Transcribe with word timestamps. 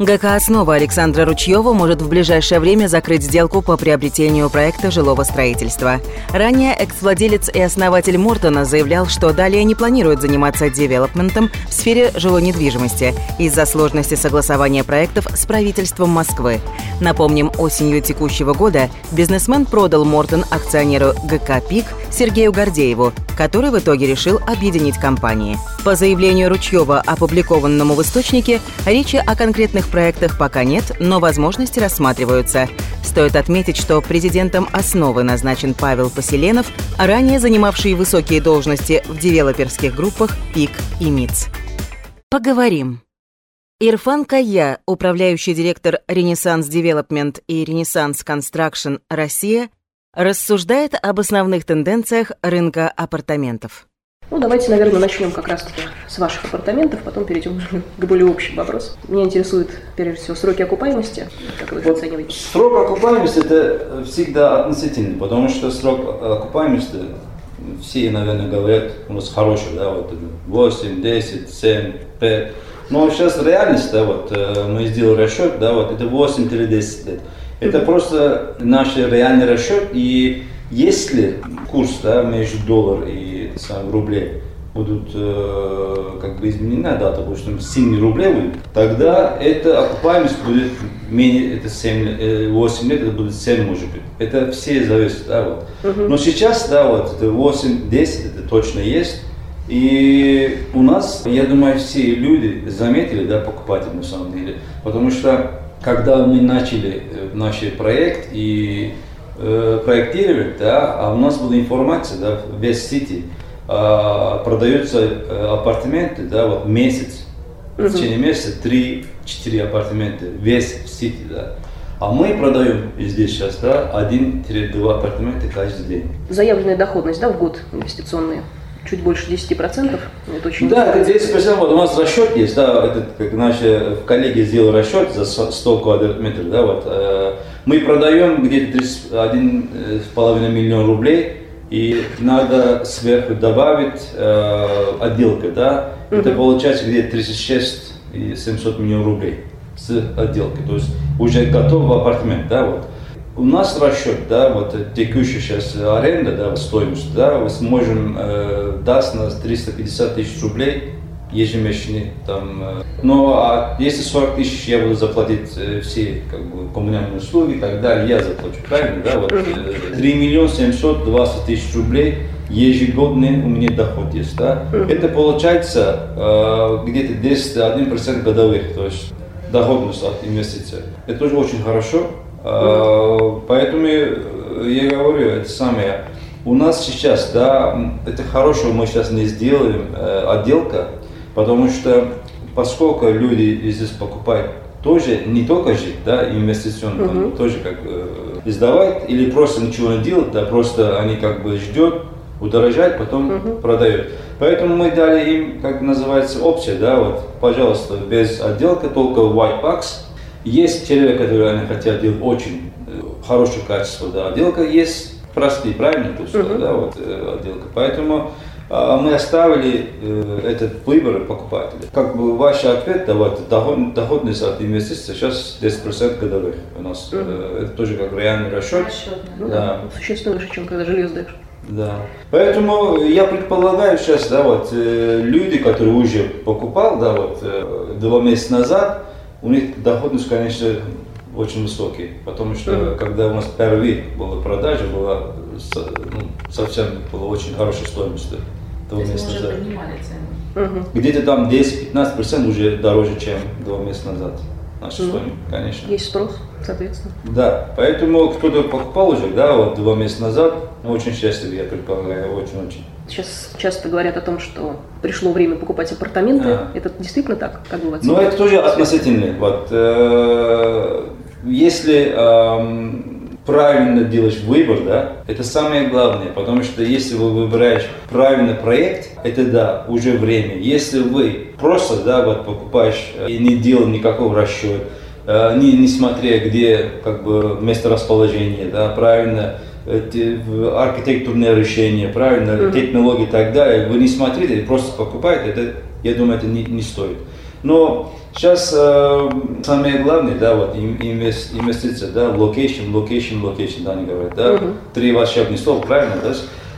ГК 0.00 0.34
«Основа» 0.34 0.76
Александра 0.76 1.26
Ручьева 1.26 1.74
может 1.74 2.00
в 2.00 2.08
ближайшее 2.08 2.58
время 2.58 2.88
закрыть 2.88 3.22
сделку 3.22 3.60
по 3.60 3.76
приобретению 3.76 4.48
проекта 4.48 4.90
жилого 4.90 5.24
строительства. 5.24 6.00
Ранее 6.30 6.72
экс-владелец 6.72 7.50
и 7.50 7.60
основатель 7.60 8.16
Мортона 8.16 8.64
заявлял, 8.64 9.08
что 9.08 9.34
далее 9.34 9.62
не 9.62 9.74
планирует 9.74 10.22
заниматься 10.22 10.70
девелопментом 10.70 11.50
в 11.68 11.74
сфере 11.74 12.12
жилой 12.14 12.40
недвижимости 12.40 13.14
из-за 13.38 13.66
сложности 13.66 14.14
согласования 14.14 14.84
проектов 14.84 15.26
с 15.34 15.44
правительством 15.44 16.08
Москвы. 16.08 16.60
Напомним, 17.02 17.52
осенью 17.58 18.00
текущего 18.00 18.54
года 18.54 18.88
бизнесмен 19.12 19.66
продал 19.66 20.06
Мортон 20.06 20.46
акционеру 20.50 21.12
ГК 21.24 21.60
«Пик» 21.60 21.84
Сергею 22.10 22.52
Гордееву, 22.52 23.12
который 23.36 23.70
в 23.70 23.78
итоге 23.78 24.06
решил 24.06 24.40
объединить 24.46 24.98
компании. 24.98 25.58
По 25.84 25.94
заявлению 25.94 26.48
Ручьева, 26.48 27.00
опубликованному 27.00 27.94
в 27.94 28.02
источнике, 28.02 28.60
речи 28.84 29.16
о 29.16 29.36
конкретных 29.36 29.89
проектах 29.90 30.38
пока 30.38 30.64
нет, 30.64 30.92
но 31.00 31.20
возможности 31.20 31.78
рассматриваются. 31.78 32.68
Стоит 33.04 33.36
отметить, 33.36 33.76
что 33.76 34.00
президентом 34.00 34.68
«Основы» 34.72 35.22
назначен 35.22 35.74
Павел 35.74 36.10
Поселенов, 36.10 36.66
ранее 36.98 37.40
занимавший 37.40 37.94
высокие 37.94 38.40
должности 38.40 39.02
в 39.06 39.18
девелоперских 39.18 39.94
группах 39.94 40.36
ПИК 40.54 40.70
и 41.00 41.10
МИЦ. 41.10 41.48
Поговорим. 42.30 43.02
Ирфан 43.80 44.24
Кая, 44.24 44.80
управляющий 44.86 45.54
директор 45.54 46.00
«Renaissance 46.06 46.68
Development» 46.68 47.40
и 47.46 47.64
«Renaissance 47.64 48.22
Construction 48.22 48.96
Россия», 49.08 49.70
рассуждает 50.12 50.94
об 51.00 51.20
основных 51.20 51.64
тенденциях 51.64 52.32
рынка 52.42 52.88
апартаментов. 52.88 53.89
Ну, 54.30 54.38
давайте, 54.38 54.70
наверное, 54.70 55.00
начнем 55.00 55.32
как 55.32 55.48
раз-таки 55.48 55.82
с 56.06 56.18
ваших 56.18 56.44
апартаментов, 56.44 57.00
потом 57.02 57.24
перейдем 57.24 57.60
к 57.98 58.04
более 58.04 58.30
общим 58.30 58.54
вопросам. 58.54 58.94
Меня 59.08 59.24
интересует, 59.24 59.70
прежде 59.96 60.22
всего, 60.22 60.36
сроки 60.36 60.62
окупаемости. 60.62 61.28
Как 61.58 61.72
вы 61.72 61.80
их 61.80 61.86
вот 61.86 61.96
оцениваете? 61.96 62.32
Срок 62.32 62.90
окупаемости– 62.90 63.38
это 63.40 64.04
всегда 64.04 64.62
относительно, 64.62 65.18
потому 65.18 65.48
что 65.48 65.72
срок 65.72 66.22
окупаемости, 66.22 66.98
все, 67.82 68.10
наверное, 68.10 68.48
говорят, 68.48 68.92
у 69.08 69.14
нас 69.14 69.32
хороший, 69.34 69.74
да, 69.76 69.90
вот 69.90 70.14
8, 70.46 71.02
10, 71.02 71.52
7, 71.52 71.92
5. 72.20 72.52
Но 72.90 73.10
сейчас 73.10 73.42
реальность, 73.42 73.90
да, 73.90 74.04
вот 74.04 74.30
э, 74.30 74.64
мы 74.68 74.86
сделали 74.86 75.22
расчет, 75.22 75.58
да, 75.58 75.72
вот 75.72 75.92
это 75.92 76.04
8-10 76.04 77.10
лет. 77.10 77.20
Это 77.58 77.80
просто 77.80 78.56
наш 78.60 78.96
реальный 78.96 79.46
расчет, 79.46 79.88
и 79.92 80.44
если 80.70 81.38
курс 81.70 82.00
да, 82.02 82.22
между 82.22 82.64
доллар 82.66 83.04
и 83.08 83.52
сам, 83.56 83.90
рублей 83.90 84.42
будут 84.72 85.10
э, 85.14 86.18
как 86.20 86.38
бы 86.38 86.48
изменена 86.48 86.96
дата, 86.96 87.18
потому 87.18 87.36
что 87.36 87.60
7 87.60 88.00
рублей 88.00 88.32
будет, 88.32 88.54
тогда 88.72 89.36
эта 89.40 89.84
окупаемость 89.84 90.40
будет 90.44 90.70
менее, 91.10 91.56
это 91.56 91.68
7, 91.68 92.52
8 92.52 92.86
э, 92.86 92.88
лет, 92.88 93.02
это 93.02 93.10
будет 93.10 93.34
7 93.34 93.66
может 93.66 93.90
быть. 93.90 94.02
Это 94.18 94.52
все 94.52 94.84
зависит, 94.84 95.26
да, 95.26 95.42
вот. 95.42 95.66
Uh-huh. 95.82 96.08
Но 96.08 96.16
сейчас, 96.16 96.68
да, 96.68 96.86
вот, 96.86 97.16
это 97.16 97.26
8-10, 97.26 97.90
это 98.28 98.48
точно 98.48 98.78
есть. 98.80 99.22
И 99.68 100.58
у 100.74 100.82
нас, 100.82 101.24
я 101.26 101.44
думаю, 101.44 101.78
все 101.78 102.14
люди 102.14 102.68
заметили, 102.68 103.24
да, 103.26 103.38
покупатели 103.38 103.96
на 103.96 104.02
самом 104.02 104.32
деле, 104.32 104.58
потому 104.84 105.10
что 105.10 105.60
когда 105.82 106.24
мы 106.26 106.40
начали 106.40 107.02
э, 107.10 107.30
наш 107.34 107.60
проект 107.76 108.28
и 108.32 108.94
проектировать, 109.84 110.58
да, 110.58 110.94
а 110.98 111.14
у 111.14 111.18
нас 111.18 111.38
была 111.38 111.54
информация, 111.54 112.18
да, 112.18 112.40
в 112.46 112.60
Вест-Сити 112.60 113.24
э, 113.68 114.38
продаются 114.44 115.00
э, 115.00 115.46
апартаменты, 115.52 116.22
да, 116.24 116.46
вот 116.46 116.66
месяц, 116.66 117.26
в 117.76 117.90
течение 117.90 118.18
месяца 118.18 118.56
3-4 118.62 119.62
апартамента, 119.62 120.26
Вест-Сити, 120.26 121.22
да. 121.30 121.54
А 121.98 122.12
мы 122.12 122.34
продаем 122.34 122.92
здесь 122.98 123.32
сейчас, 123.32 123.56
да, 123.56 123.90
1-2 123.94 124.98
апартамента 124.98 125.46
каждый 125.54 125.86
день. 125.86 126.12
Заявленная 126.28 126.76
доходность, 126.76 127.20
да, 127.20 127.30
в 127.30 127.38
год 127.38 127.60
инвестиционные? 127.72 128.42
чуть 128.88 129.02
больше 129.02 129.30
10%. 129.30 130.00
Это 130.36 130.48
очень 130.48 130.68
да, 130.68 130.94
это 130.94 131.10
10%. 131.10 131.54
Вот 131.56 131.70
у 131.70 131.76
нас 131.76 131.98
расчет 131.98 132.36
есть, 132.36 132.54
да, 132.54 132.86
это, 132.86 133.06
как 133.18 133.32
наши 133.34 133.98
коллеги 134.06 134.40
сделали 134.40 134.78
расчет 134.78 135.12
за 135.12 135.24
100 135.24 135.78
квадратных 135.78 136.20
метров, 136.20 136.50
да, 136.50 136.62
вот. 136.62 136.82
Э, 136.86 137.34
мы 137.66 137.80
продаем 137.80 138.42
где-то 138.42 138.78
31,5 138.78 140.48
миллион 140.48 140.86
рублей, 140.86 141.36
и 141.70 142.02
надо 142.18 142.84
сверху 142.84 143.34
добавить 143.34 144.00
э, 144.14 144.66
отделка, 145.00 145.50
да, 145.50 145.92
угу. 146.10 146.20
это 146.20 146.32
получается 146.32 146.84
где-то 146.86 147.12
36 147.12 147.94
и 148.12 148.34
700 148.34 148.78
миллионов 148.80 149.06
рублей 149.06 149.44
с 149.76 149.90
отделкой, 150.16 150.64
то 150.66 150.74
есть 150.74 150.90
уже 151.18 151.46
готовый 151.46 152.00
апартамент, 152.00 152.48
да, 152.48 152.64
вот. 152.64 152.86
У 153.36 153.44
нас 153.44 153.80
расчет, 153.80 154.28
да, 154.28 154.50
вот 154.50 154.76
текущая 154.94 155.40
сейчас 155.40 155.76
аренда, 155.76 156.36
да, 156.36 156.56
стоимость, 156.56 157.14
да, 157.14 157.38
мы 157.38 157.48
сможем 157.48 158.16
э, 158.18 158.78
даст 158.84 159.14
нас 159.14 159.36
350 159.36 160.16
тысяч 160.16 160.42
рублей 160.42 160.94
ежемесячный, 161.32 162.12
там, 162.26 162.62
э, 162.62 162.82
ну, 163.02 163.32
а 163.34 163.76
если 163.78 164.02
40 164.02 164.36
тысяч 164.36 164.66
я 164.66 164.80
буду 164.80 164.94
заплатить 164.94 165.50
э, 165.56 165.80
все, 165.80 166.22
как 166.30 166.40
бы, 166.44 166.72
коммунальные 166.72 167.18
услуги 167.18 167.54
и 167.54 167.60
так 167.60 167.80
далее, 167.80 168.08
я 168.08 168.22
заплачу, 168.22 168.56
правильно, 168.68 169.02
да, 169.04 169.18
вот, 169.20 169.32
э, 169.32 169.92
3 169.96 170.14
миллиона 170.14 170.48
720 170.48 171.44
тысяч 171.46 171.74
рублей 171.74 172.18
ежегодный 172.48 173.42
у 173.44 173.48
меня 173.48 173.70
доход 173.70 174.12
есть, 174.12 174.36
да, 174.36 174.64
это 174.72 175.08
получается 175.08 176.08
э, 176.16 176.78
где-то 176.86 177.12
10-1% 177.14 178.22
годовых, 178.22 178.74
то 178.74 178.86
есть 178.86 179.12
доходность 179.52 180.02
от 180.02 180.24
инвестиций. 180.24 180.78
Это 181.06 181.18
тоже 181.18 181.36
очень 181.36 181.62
хорошо, 181.62 182.06
поэтому 183.48 183.86
я 183.86 184.90
говорю, 184.90 185.28
это 185.28 185.48
самое. 185.48 186.04
У 186.44 186.54
нас 186.54 186.86
сейчас, 186.86 187.32
да, 187.32 187.78
это 188.06 188.22
хорошего 188.22 188.72
мы 188.72 188.86
сейчас 188.86 189.10
не 189.10 189.26
сделаем, 189.26 189.88
э, 189.94 190.24
отделка, 190.26 190.88
потому 191.40 191.70
что 191.70 192.08
поскольку 192.54 193.08
люди 193.08 193.70
здесь 193.70 193.88
покупают 193.88 194.50
тоже 194.82 195.22
не 195.24 195.46
только 195.46 195.72
жить, 195.72 195.96
да, 196.04 196.28
инвестиционно, 196.30 197.02
uh-huh. 197.02 197.36
тоже 197.36 197.58
как 197.62 197.78
э, 197.82 198.40
издавать 198.44 199.08
или 199.08 199.30
просто 199.30 199.62
ничего 199.62 199.92
не 199.92 200.02
делать, 200.02 200.32
да, 200.32 200.42
просто 200.42 200.98
они 200.98 201.16
как 201.16 201.42
бы 201.42 201.56
ждет, 201.56 202.02
удорожать, 202.42 202.98
потом 202.98 203.30
uh-huh. 203.30 203.60
продают. 203.62 204.08
Поэтому 204.38 204.76
мы 204.76 204.90
дали 204.90 205.34
им, 205.34 205.60
как 205.62 205.80
называется, 205.80 206.42
опция, 206.42 206.78
да, 206.78 206.98
вот, 206.98 207.26
пожалуйста, 207.40 207.96
без 207.96 208.40
отделка, 208.40 208.88
только 208.88 209.20
white 209.20 209.62
box, 209.62 210.04
есть 210.44 210.86
человек, 210.86 211.18
который 211.18 211.52
они 211.52 211.66
хотят 211.66 212.02
делать 212.02 212.18
очень 212.20 212.70
э, 212.86 213.00
хорошее 213.26 213.62
качество, 213.66 214.08
да, 214.08 214.28
отделка 214.28 214.62
есть 214.62 215.18
простые, 215.34 215.74
правильно, 215.74 216.14
то 216.16 216.22
есть, 216.22 216.34
uh-huh. 216.34 216.58
да, 216.58 216.72
вот 216.74 216.96
э, 216.98 217.38
отделка. 217.38 217.66
Поэтому 217.74 218.32
мы 218.70 219.14
оставили 219.14 219.88
э, 220.00 220.40
этот 220.44 220.86
выбор 220.86 221.24
покупателя. 221.24 221.80
Как 221.92 222.16
бы 222.16 222.36
ваш 222.36 222.64
ответ, 222.64 223.04
да, 223.04 223.14
вот, 223.14 223.48
доход, 223.48 223.94
доходность 223.94 224.42
от 224.42 224.62
инвестиций 224.62 225.14
сейчас 225.14 225.58
10% 225.60 226.20
годовых 226.20 226.54
у 226.78 226.82
нас. 226.82 227.10
Uh-huh. 227.12 227.64
Это 227.64 227.72
тоже 227.72 227.96
как 227.96 228.12
реальный 228.12 228.48
расчет. 228.50 228.86
Расчет, 228.86 229.18
ну, 229.38 229.48
да. 229.48 229.54
да. 229.54 229.80
Существенно 229.96 230.36
выше, 230.36 230.48
чем 230.52 230.66
когда 230.66 230.84
жилье 230.84 231.08
сдаешь. 231.08 231.34
Да. 231.68 231.96
Поэтому 232.30 233.02
я 233.02 233.24
предполагаю 233.24 233.98
сейчас, 233.98 234.28
да, 234.28 234.44
вот, 234.44 234.68
люди, 234.72 235.58
которые 235.58 235.92
уже 235.92 236.22
покупал, 236.44 237.00
да, 237.00 237.12
вот, 237.12 237.98
два 237.98 238.20
месяца 238.20 238.52
назад, 238.52 239.02
у 239.42 239.48
них 239.48 239.82
доходность, 239.82 240.28
конечно, 240.28 240.76
очень 241.36 241.62
высокий, 241.62 242.10
потому 242.24 242.54
что 242.54 242.72
mm-hmm. 242.72 242.96
когда 242.96 243.28
у 243.28 243.34
нас 243.34 243.46
первый 243.56 244.04
была 244.16 244.40
продажа, 244.40 244.84
была 244.84 245.32
ну, 245.52 246.50
совсем 246.50 246.86
была 247.12 247.26
очень 247.26 247.54
хорошая 247.54 247.86
стоимость 247.86 248.32
Уже 248.92 249.12
поднимали 249.12 249.98
цену. 250.02 250.30
Mm-hmm. 250.54 250.86
Где-то 250.94 251.22
там 251.22 251.48
10-15% 251.48 252.48
уже 252.48 252.76
дороже, 252.78 253.18
чем 253.20 253.38
два 253.64 253.78
месяца 253.78 254.10
назад. 254.12 254.40
Наша 254.80 255.02
mm-hmm. 255.02 255.08
стоимость, 255.08 255.34
конечно. 255.50 255.90
Есть 255.90 256.06
спрос, 256.06 256.36
соответственно. 256.64 257.14
Да, 257.24 257.68
поэтому 257.76 258.30
кто-то 258.30 258.62
покупал 258.62 259.10
уже, 259.10 259.28
да, 259.28 259.52
вот 259.52 259.74
два 259.76 259.94
месяца 259.94 260.22
назад, 260.22 260.54
очень 260.84 261.12
счастлив, 261.12 261.52
я 261.52 261.64
предполагаю, 261.64 262.34
очень-очень. 262.34 262.84
Сейчас 263.06 263.50
часто 263.58 263.88
говорят 263.88 264.16
о 264.16 264.20
том, 264.20 264.38
что 264.38 264.76
пришло 265.02 265.32
время 265.32 265.56
покупать 265.56 265.92
апартаменты. 265.92 266.48
А. 266.48 266.70
Это 266.74 266.90
действительно 266.98 267.36
так, 267.36 267.60
как 267.68 267.80
бы 267.80 267.98
Ну, 268.02 268.16
это 268.16 268.36
тоже 268.36 268.58
относительно. 268.58 269.36
Вот, 269.38 269.68
э, 269.70 271.08
если 271.44 272.12
э, 272.14 273.09
правильно 273.50 274.04
делаешь 274.04 274.40
выбор, 274.44 274.80
да, 274.84 275.12
это 275.26 275.42
самое 275.42 275.88
главное, 275.88 276.28
потому 276.28 276.62
что 276.62 276.82
если 276.82 277.16
вы 277.16 277.30
выбираешь 277.30 277.86
правильный 278.08 278.54
проект, 278.54 279.10
это 279.24 279.44
да, 279.44 279.84
уже 279.88 280.12
время. 280.12 280.56
Если 280.58 281.00
вы 281.00 281.48
просто, 281.58 282.02
да, 282.04 282.24
вот 282.24 282.46
покупаешь 282.46 283.12
и 283.28 283.38
не 283.38 283.56
делал 283.56 283.86
никакого 283.86 284.34
расчета, 284.34 284.84
э, 285.26 285.58
не, 285.58 285.72
не 285.72 285.88
смотря 285.88 286.38
где 286.38 286.90
как 287.02 287.24
бы 287.24 287.58
место 287.60 287.88
расположения, 287.88 288.66
да, 288.72 288.88
правильно 288.90 289.56
архитектурное 289.86 291.54
решение, 291.54 292.08
правильно, 292.08 292.50
mm-hmm. 292.50 292.72
технологии 292.72 293.24
и 293.24 293.30
так 293.30 293.52
далее, 293.52 293.88
вы 293.88 293.98
не 293.98 294.08
смотрите, 294.08 294.62
просто 294.62 294.96
покупаете, 294.96 295.50
это, 295.50 295.72
я 296.02 296.14
думаю, 296.14 296.38
это 296.38 296.46
не, 296.46 296.64
не 296.64 296.82
стоит. 296.82 297.16
Но 297.62 298.12
сейчас 298.34 298.72
э, 298.76 299.30
самое 299.64 299.98
главное, 299.98 300.34
да, 300.34 300.54
вот 300.54 300.76
инвест, 300.76 301.54
инвестиция, 301.54 302.10
да, 302.10 302.30
location, 302.30 302.92
location, 302.92 303.42
location, 303.42 303.82
да, 303.84 303.92
они 303.92 304.06
говорят, 304.06 304.34
да, 304.34 304.54
uh-huh. 304.54 304.74
три 304.94 305.12
волшебных 305.12 305.58
слова, 305.58 305.80
правильно, 305.80 306.16
да? 306.22 306.34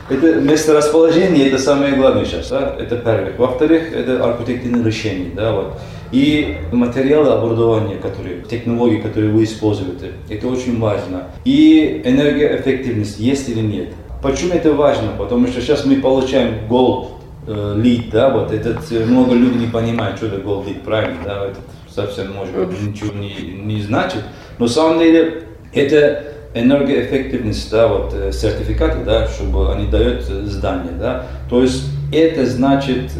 Это 0.09 0.41
месторасположение, 0.41 1.47
это 1.47 1.57
самое 1.57 1.95
главное 1.95 2.25
сейчас, 2.25 2.49
да, 2.49 2.75
это 2.77 2.97
первое. 2.97 3.33
Во-вторых, 3.37 3.93
это 3.93 4.23
архитектурное 4.23 4.83
решение, 4.83 5.31
да, 5.33 5.53
вот. 5.53 5.79
И 6.11 6.57
материалы 6.71 7.31
оборудования, 7.31 7.95
которые, 7.95 8.41
технологии, 8.41 8.97
которые 8.97 9.31
вы 9.31 9.45
используете, 9.45 10.11
это 10.29 10.47
очень 10.47 10.79
важно. 10.79 11.23
И 11.43 12.01
энергоэффективность, 12.05 13.19
есть 13.19 13.49
или 13.49 13.61
нет. 13.61 13.89
Почему 14.21 14.53
это 14.53 14.73
важно? 14.73 15.09
Потому 15.17 15.47
что 15.47 15.59
сейчас 15.59 15.85
мы 15.85 15.95
получаем 15.95 16.67
gold 16.69 17.07
э, 17.47 17.75
lead, 17.77 18.11
да, 18.11 18.29
вот 18.29 18.51
этот, 18.51 18.91
э, 18.91 19.05
много 19.05 19.33
людей 19.35 19.59
не 19.59 19.67
понимают, 19.67 20.17
что 20.17 20.27
это 20.27 20.37
gold 20.37 20.65
lead, 20.65 20.83
правильно, 20.83 21.17
да, 21.23 21.45
это 21.45 21.59
совсем, 21.87 22.33
может 22.33 22.55
быть, 22.55 22.81
ничего 22.81 23.13
не, 23.13 23.33
не 23.63 23.81
значит. 23.81 24.21
Но 24.57 24.65
на 24.65 24.71
самом 24.71 24.99
деле 24.99 25.43
это 25.73 26.23
энергоэффективность, 26.53 27.71
да, 27.71 27.87
вот 27.87 28.13
э, 28.13 28.31
сертификаты, 28.31 29.03
да, 29.03 29.27
чтобы 29.27 29.73
они 29.73 29.87
дают 29.87 30.23
здание, 30.23 30.93
да, 30.99 31.25
то 31.49 31.61
есть 31.61 31.83
это 32.11 32.45
значит, 32.45 33.11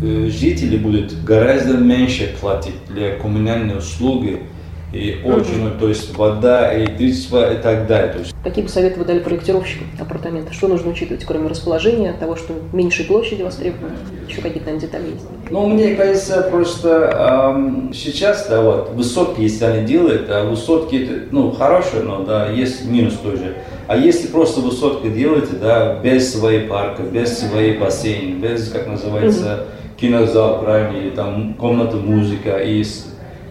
жители 0.00 0.76
будут 0.76 1.24
гораздо 1.24 1.78
меньше 1.78 2.32
платить 2.40 2.76
для 2.88 3.16
коммунальной 3.16 3.78
услуги, 3.78 4.42
и 4.92 5.20
очень, 5.24 5.66
угу. 5.66 5.80
то 5.80 5.88
есть 5.88 6.16
вода, 6.16 6.76
электричество 6.78 7.52
и 7.52 7.60
так 7.60 7.86
далее. 7.86 8.12
То 8.12 8.18
есть... 8.20 8.34
Какие 8.44 8.64
бы 8.64 8.70
советы 8.70 8.98
вы 8.98 9.04
дали 9.04 9.18
проектировщикам 9.18 9.88
апартамента? 9.98 10.52
Что 10.52 10.68
нужно 10.68 10.90
учитывать, 10.90 11.24
кроме 11.24 11.48
расположения, 11.48 12.12
того, 12.12 12.36
что 12.36 12.54
меньшей 12.72 13.04
площади 13.04 13.42
востребованы? 13.42 13.96
Еще 14.28 14.40
какие-то 14.40 14.74
детали 14.76 15.10
есть? 15.10 15.26
Ну, 15.50 15.66
мне 15.66 15.94
кажется, 15.96 16.42
просто 16.50 17.52
эм, 17.54 17.92
сейчас, 17.92 18.46
да, 18.48 18.62
вот, 18.62 18.90
высотки, 18.92 19.40
если 19.40 19.64
они 19.64 19.86
делают, 19.86 20.28
а 20.30 20.48
высотки, 20.48 21.26
ну, 21.30 21.50
хорошие, 21.50 22.02
но, 22.02 22.22
да, 22.24 22.50
есть 22.50 22.84
минус 22.86 23.14
тоже. 23.14 23.56
А 23.88 23.96
если 23.96 24.28
просто 24.28 24.60
высотки 24.60 25.08
делаете, 25.08 25.56
да, 25.60 26.00
без 26.00 26.32
своей 26.32 26.68
парка, 26.68 27.02
без 27.02 27.38
своей 27.38 27.76
бассейн, 27.76 28.40
без, 28.40 28.68
как 28.70 28.86
называется, 28.86 29.64
кинозал, 29.96 30.60
правильно, 30.60 30.96
или 30.96 31.10
там 31.10 31.54
комната 31.54 31.96
музыка, 31.96 32.58
и 32.58 32.84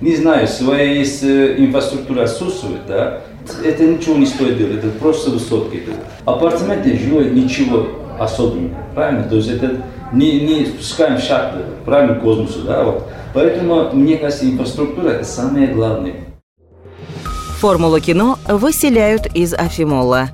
не 0.01 0.15
знаю, 0.15 0.47
своя 0.47 0.91
есть 0.91 1.23
э, 1.23 1.55
инфраструктура 1.57 2.23
отсутствует, 2.23 2.85
да, 2.87 3.21
это 3.63 3.83
ничего 3.83 4.15
не 4.17 4.25
стоит 4.25 4.57
делать, 4.57 4.77
это 4.77 4.89
просто 4.89 5.31
высотки. 5.31 5.83
Апартаменты 6.25 6.97
жилое 6.97 7.29
ничего 7.29 7.87
особенного, 8.19 8.75
правильно? 8.93 9.23
То 9.23 9.35
есть 9.35 9.49
это 9.49 9.81
не, 10.11 10.41
не 10.41 10.65
спускаем 10.65 11.19
шаг, 11.19 11.53
правильно, 11.85 12.15
к 12.15 12.21
космосу, 12.21 12.61
да, 12.63 12.83
вот. 12.83 13.07
Поэтому, 13.33 13.91
мне 13.93 14.17
кажется, 14.17 14.45
инфраструктура– 14.45 15.09
это 15.11 15.25
самое 15.25 15.67
главное. 15.67 16.15
Формулу 17.59 17.99
кино 17.99 18.37
выселяют 18.47 19.27
из 19.33 19.53
Афимола. 19.53 20.29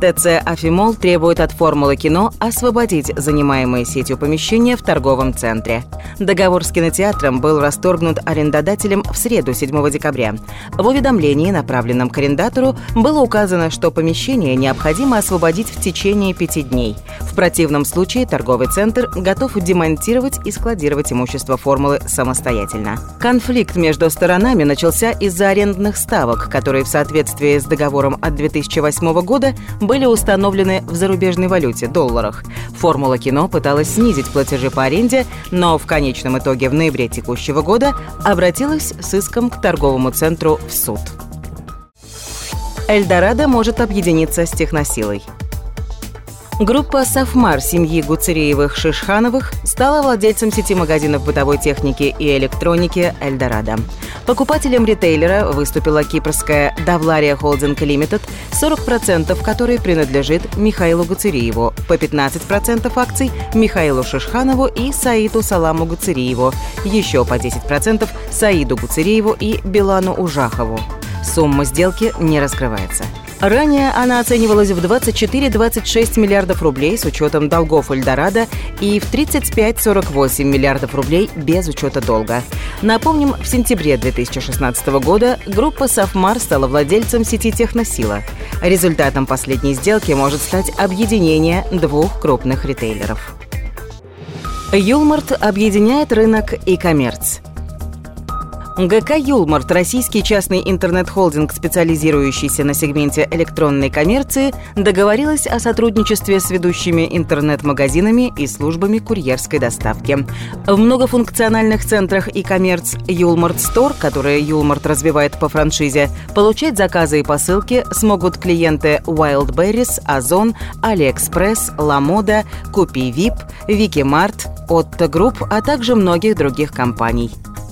ТЦ 0.00 0.40
«Афимол» 0.46 0.94
требует 0.94 1.40
от 1.40 1.52
«Формулы 1.52 1.94
кино» 1.94 2.32
освободить 2.38 3.12
занимаемые 3.14 3.84
сетью 3.84 4.16
помещения 4.16 4.74
в 4.74 4.82
торговом 4.82 5.34
центре. 5.34 5.84
Договор 6.18 6.64
с 6.64 6.72
кинотеатром 6.72 7.42
был 7.42 7.60
расторгнут 7.60 8.18
арендодателем 8.24 9.02
в 9.02 9.14
среду, 9.14 9.52
7 9.52 9.90
декабря. 9.90 10.36
В 10.72 10.86
уведомлении, 10.86 11.50
направленном 11.50 12.08
к 12.08 12.16
арендатору, 12.16 12.76
было 12.94 13.20
указано, 13.20 13.70
что 13.70 13.90
помещение 13.90 14.56
необходимо 14.56 15.18
освободить 15.18 15.68
в 15.68 15.78
течение 15.82 16.32
пяти 16.32 16.62
дней. 16.62 16.96
В 17.20 17.34
противном 17.34 17.84
случае 17.84 18.26
торговый 18.26 18.68
центр 18.68 19.10
готов 19.14 19.54
демонтировать 19.54 20.38
и 20.46 20.50
складировать 20.50 21.12
имущество 21.12 21.58
«Формулы» 21.58 22.00
самостоятельно. 22.06 22.98
Конфликт 23.18 23.76
между 23.76 24.08
сторонами 24.08 24.64
начался 24.64 25.10
из-за 25.10 25.48
арендных 25.50 25.98
ставок, 25.98 26.48
которые 26.48 26.84
в 26.84 26.88
соответствии 26.88 27.58
с 27.58 27.64
договором 27.64 28.16
от 28.22 28.34
2008 28.34 29.12
года 29.20 29.54
были 29.90 30.04
установлены 30.04 30.82
в 30.82 30.94
зарубежной 30.94 31.48
валюте– 31.48 31.88
долларах. 31.88 32.44
Формула 32.78 33.18
кино 33.18 33.48
пыталась 33.48 33.94
снизить 33.94 34.30
платежи 34.30 34.70
по 34.70 34.84
аренде, 34.84 35.26
но 35.50 35.78
в 35.78 35.86
конечном 35.86 36.38
итоге 36.38 36.70
в 36.70 36.74
ноябре 36.74 37.08
текущего 37.08 37.60
года 37.60 37.96
обратилась 38.24 38.94
с 39.00 39.14
иском 39.14 39.50
к 39.50 39.60
торговому 39.60 40.12
центру 40.12 40.60
в 40.68 40.72
суд. 40.72 41.00
Эльдорадо 42.86 43.48
может 43.48 43.80
объединиться 43.80 44.46
с 44.46 44.52
техносилой. 44.52 45.24
Группа 46.60 47.06
«Сафмар» 47.06 47.62
семьи 47.62 48.02
Гуцериевых-Шишхановых 48.02 49.54
стала 49.64 50.02
владельцем 50.02 50.52
сети 50.52 50.74
магазинов 50.74 51.24
бытовой 51.24 51.56
техники 51.56 52.14
и 52.18 52.36
электроники 52.36 53.14
«Эльдорадо». 53.22 53.76
Покупателем 54.26 54.84
ритейлера 54.84 55.46
выступила 55.46 56.04
кипрская 56.04 56.76
«Давлария 56.84 57.34
Холдинг 57.34 57.80
Лимитед», 57.80 58.20
40% 58.60 59.42
которой 59.42 59.80
принадлежит 59.80 60.54
Михаилу 60.58 61.04
Гуцериеву, 61.04 61.72
по 61.88 61.94
15% 61.94 62.92
акций 62.94 63.30
Михаилу 63.54 64.04
Шишханову 64.04 64.66
и 64.66 64.92
Саиду 64.92 65.40
Саламу 65.40 65.86
Гуцериеву, 65.86 66.52
еще 66.84 67.24
по 67.24 67.38
10% 67.38 68.06
Саиду 68.30 68.76
Гуцериеву 68.76 69.34
и 69.40 69.60
Билану 69.64 70.12
Ужахову. 70.12 70.78
Сумма 71.24 71.64
сделки 71.64 72.12
не 72.18 72.38
раскрывается. 72.38 73.04
Ранее 73.40 73.90
она 73.92 74.20
оценивалась 74.20 74.70
в 74.70 74.84
24-26 74.84 76.20
миллиардов 76.20 76.60
рублей 76.60 76.98
с 76.98 77.06
учетом 77.06 77.48
долгов 77.48 77.90
Эльдорадо 77.90 78.46
и 78.80 79.00
в 79.00 79.10
35-48 79.12 80.44
миллиардов 80.44 80.94
рублей 80.94 81.30
без 81.34 81.66
учета 81.66 82.02
долга. 82.02 82.42
Напомним, 82.82 83.32
в 83.32 83.46
сентябре 83.46 83.96
2016 83.96 84.86
года 85.02 85.38
группа 85.46 85.88
«Сафмар» 85.88 86.38
стала 86.38 86.66
владельцем 86.66 87.24
сети 87.24 87.50
«Техносила». 87.50 88.22
Результатом 88.62 89.24
последней 89.24 89.72
сделки 89.72 90.12
может 90.12 90.42
стать 90.42 90.70
объединение 90.78 91.64
двух 91.72 92.20
крупных 92.20 92.66
ритейлеров. 92.66 93.34
Юлмарт 94.72 95.32
объединяет 95.32 96.12
рынок 96.12 96.52
и 96.66 96.76
коммерц. 96.76 97.38
ГК 98.88 99.16
«Юлмарт»– 99.16 99.70
российский 99.72 100.22
частный 100.22 100.62
интернет-холдинг, 100.64 101.52
специализирующийся 101.52 102.64
на 102.64 102.72
сегменте 102.72 103.28
электронной 103.30 103.90
коммерции, 103.90 104.54
договорилась 104.76 105.46
о 105.46 105.58
сотрудничестве 105.58 106.40
с 106.40 106.50
ведущими 106.50 107.08
интернет-магазинами 107.10 108.32
и 108.38 108.46
службами 108.46 108.98
курьерской 108.98 109.58
доставки. 109.58 110.26
В 110.66 110.76
многофункциональных 110.76 111.84
центрах 111.84 112.28
и 112.28 112.42
коммерц 112.42 112.94
«Юлмарт 113.06 113.60
Стор», 113.60 113.92
которые 113.92 114.40
«Юлмарт» 114.40 114.86
развивает 114.86 115.38
по 115.38 115.48
франшизе, 115.48 116.08
получать 116.34 116.76
заказы 116.76 117.20
и 117.20 117.22
посылки 117.22 117.84
смогут 117.92 118.38
клиенты 118.38 119.02
Wildberries, 119.04 120.00
Озон, 120.06 120.54
AliExpress, 120.82 121.76
Lamoda, 121.76 122.44
KupiVIP, 122.72 123.34
Викимарт, 123.68 124.46
Otto 124.68 125.08
Group, 125.08 125.42
а 125.50 125.60
также 125.60 125.94
многих 125.96 126.36
других 126.36 126.72
компаний. 126.72 127.30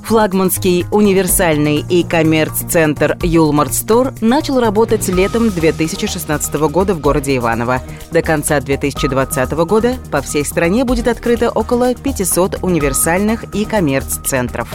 Флагманский 0.08 0.86
универсальный 0.90 1.84
e-commerce 1.86 2.02
центр 2.02 3.18
Ulmart 3.22 3.74
Store 3.74 4.14
начал 4.22 4.58
работать 4.58 5.06
летом 5.08 5.50
2016 5.50 6.54
года 6.70 6.94
в 6.94 7.00
городе 7.00 7.36
Иваново. 7.36 7.82
До 8.10 8.22
конца 8.22 8.58
2020 8.58 9.50
года 9.66 9.96
по 10.10 10.22
всей 10.22 10.46
стране 10.46 10.86
будет 10.86 11.08
открыто 11.08 11.50
около 11.50 11.94
500 11.94 12.60
универсальных 12.62 13.54
e-commerce 13.54 13.66
центров. 13.66 14.74